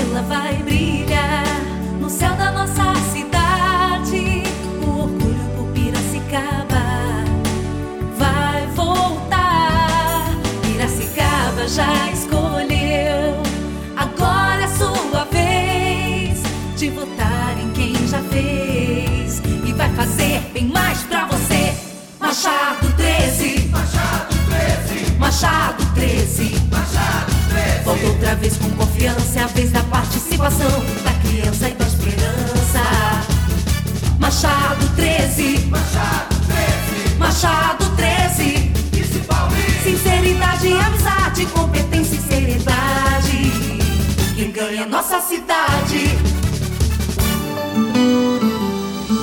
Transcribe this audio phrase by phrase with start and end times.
[0.00, 1.44] estrela vai brilhar
[2.00, 4.42] no céu da nossa cidade.
[4.82, 7.24] O orgulho por Piracicaba
[8.16, 10.30] vai voltar.
[10.62, 13.42] Piracicaba já escolheu.
[13.96, 16.42] Agora é sua vez
[16.76, 21.74] de votar em quem já fez e vai fazer bem mais pra você.
[22.18, 26.54] Machado 13, Machado 13, Machado 13.
[26.70, 27.84] Machado 13.
[27.84, 29.79] Volta outra vez com confiança, é a vez da
[30.10, 30.70] participação
[31.04, 32.80] da criança e da esperança.
[34.18, 38.72] Machado 13, Machado 13, Machado 13.
[38.90, 39.82] Vice Paulista.
[39.84, 43.52] Sinceridade, amizade, competência e seriedade.
[44.34, 46.18] Quem ganha nossa cidade.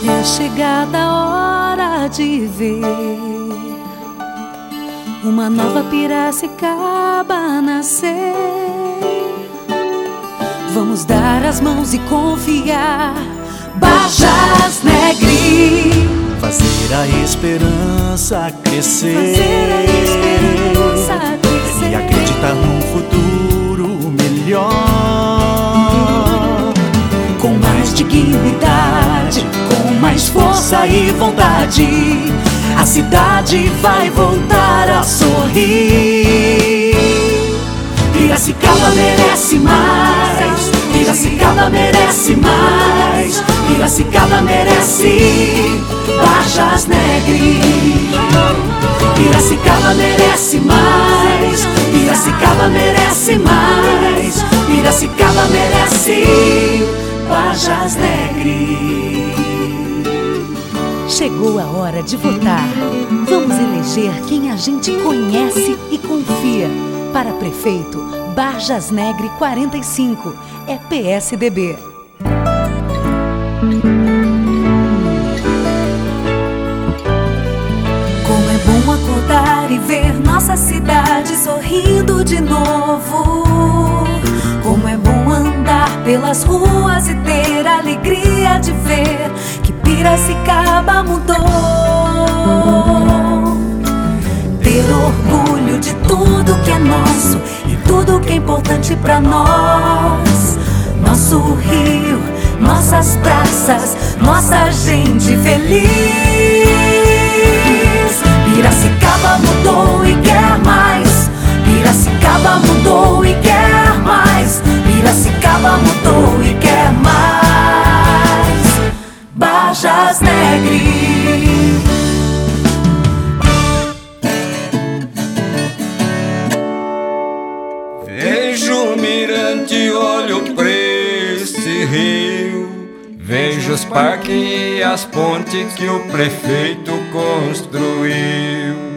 [0.09, 2.81] É chegada a hora de ver
[5.21, 8.26] uma nova Piracicaba nascer.
[10.77, 13.15] Vamos dar as mãos e confiar.
[13.77, 16.07] Bajas Negri.
[16.39, 19.15] Fazer a esperança crescer.
[19.15, 21.89] Fazer a esperança crescer.
[21.89, 23.87] E acreditar num futuro
[24.21, 24.71] melhor.
[27.41, 31.87] Com mais dignidade, com mais força e vontade,
[32.77, 36.37] a cidade vai voltar a sorrir.
[38.13, 40.46] Piracicaba merece mais,
[41.47, 45.81] Piracicaba merece mais, Piracicaba merece
[46.21, 47.61] Baixas Negri.
[49.15, 56.83] Piracicaba merece mais, Piracicaba merece mais, Piracicaba merece
[57.29, 59.31] Bajas Negri.
[61.07, 62.67] Chegou a hora de votar.
[63.29, 66.69] Vamos eleger quem a gente conhece e confia.
[67.13, 70.37] Para prefeito, Barjas Negre 45.
[70.67, 71.75] É PSDB.
[78.27, 83.43] Como é bom acordar e ver nossa cidade sorrindo de novo.
[84.61, 89.31] Como é bom andar pelas ruas e ter a alegria de ver
[89.63, 91.37] que Piracicaba mudou.
[94.61, 97.56] Ter orgulho de tudo que é nosso
[98.07, 100.57] tudo que é importante pra nós.
[101.05, 102.19] Nosso rio,
[102.59, 106.26] nossas praças, nossa gente feliz.
[132.17, 132.69] Rio.
[133.17, 138.87] Vejo os parques e as pontes que o prefeito construiu.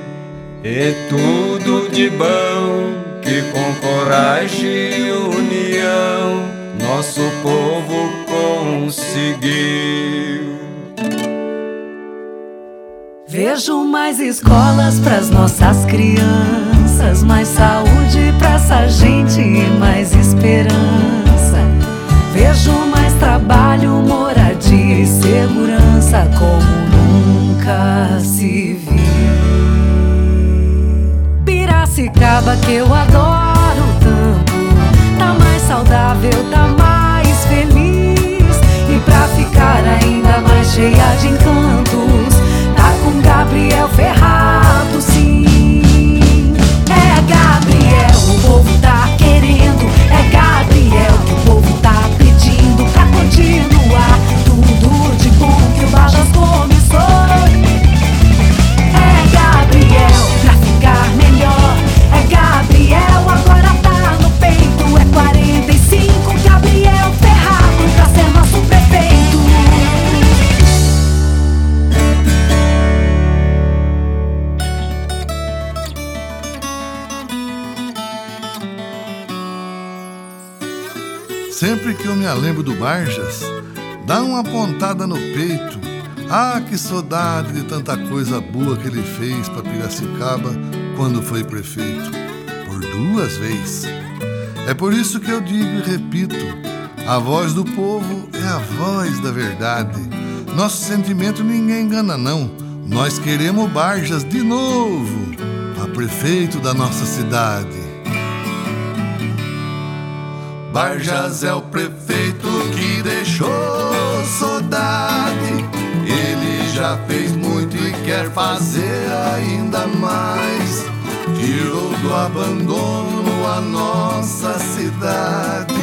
[0.62, 2.92] E tudo de bom
[3.22, 6.48] que com coragem e união
[6.82, 9.40] nosso povo conseguiu.
[13.26, 20.89] Vejo mais escolas pras nossas crianças, mais saúde pra essa gente e mais esperança.
[32.70, 33.19] Que eu
[81.60, 83.42] Sempre que eu me lembro do Barjas,
[84.06, 85.78] dá uma pontada no peito.
[86.30, 90.54] Ah, que saudade de tanta coisa boa que ele fez para Piracicaba
[90.96, 92.10] quando foi prefeito.
[92.66, 93.84] Por duas vezes.
[94.66, 96.34] É por isso que eu digo e repito:
[97.06, 100.00] a voz do povo é a voz da verdade.
[100.56, 102.50] Nosso sentimento ninguém engana, não.
[102.86, 105.36] Nós queremos Barjas de novo,
[105.76, 107.79] para prefeito da nossa cidade.
[110.72, 113.50] Barjas é o prefeito que deixou
[114.38, 115.64] saudade.
[116.06, 120.86] Ele já fez muito e quer fazer ainda mais.
[121.38, 125.74] Tirou do abandono a nossa cidade.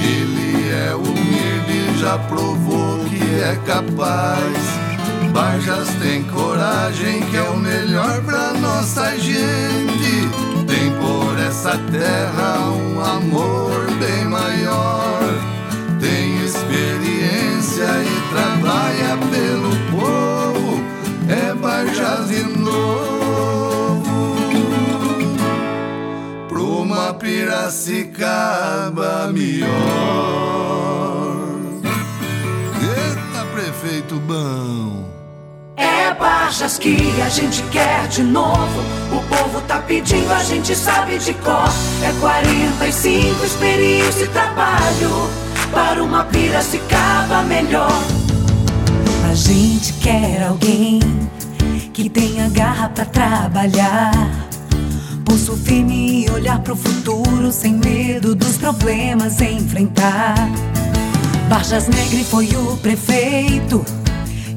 [0.00, 4.88] Ele é humilde e já provou que é capaz.
[5.32, 10.28] Barjas tem coragem, que é o melhor pra nossa gente.
[10.66, 13.77] Tem por essa terra um amor
[27.68, 29.68] Piracicaba melhor.
[32.80, 35.04] Eita, prefeito bom.
[35.76, 38.80] É Barjas que a gente quer de novo.
[39.12, 41.68] O povo tá pedindo, a gente sabe de cor.
[42.02, 45.28] É 45 experiência e trabalho
[45.70, 48.02] para uma Piracicaba melhor.
[49.30, 51.00] A gente quer alguém
[51.92, 54.47] que tenha garra pra trabalhar.
[55.28, 60.34] Pulso firme e olhar pro futuro sem medo dos problemas enfrentar.
[61.50, 63.84] Barjas Negre foi o prefeito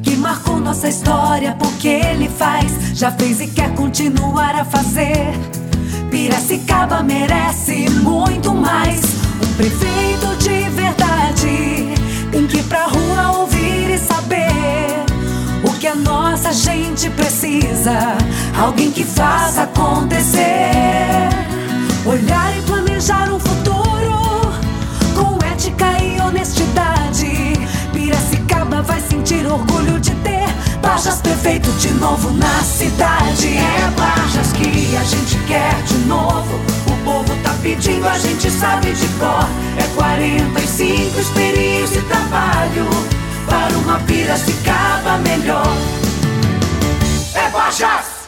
[0.01, 5.33] que marcou nossa história porque ele faz, já fez e quer continuar a fazer.
[6.09, 9.01] Piracicaba merece muito mais.
[9.43, 10.00] Um prefeito
[16.51, 18.17] nossa gente precisa.
[18.59, 21.29] Alguém que faça acontecer.
[22.05, 24.51] Olhar e planejar um futuro
[25.15, 27.53] com ética e honestidade.
[27.93, 30.47] Piracicaba vai sentir orgulho de ter
[30.81, 33.47] Barjas prefeito de novo na cidade.
[33.57, 36.59] É Barjas que a gente quer de novo.
[36.87, 39.47] O povo tá pedindo, a gente sabe de cor.
[39.77, 42.87] É 45 experiência e trabalho
[43.47, 46.10] para uma Piracicaba melhor.
[47.33, 48.20] É Barjas!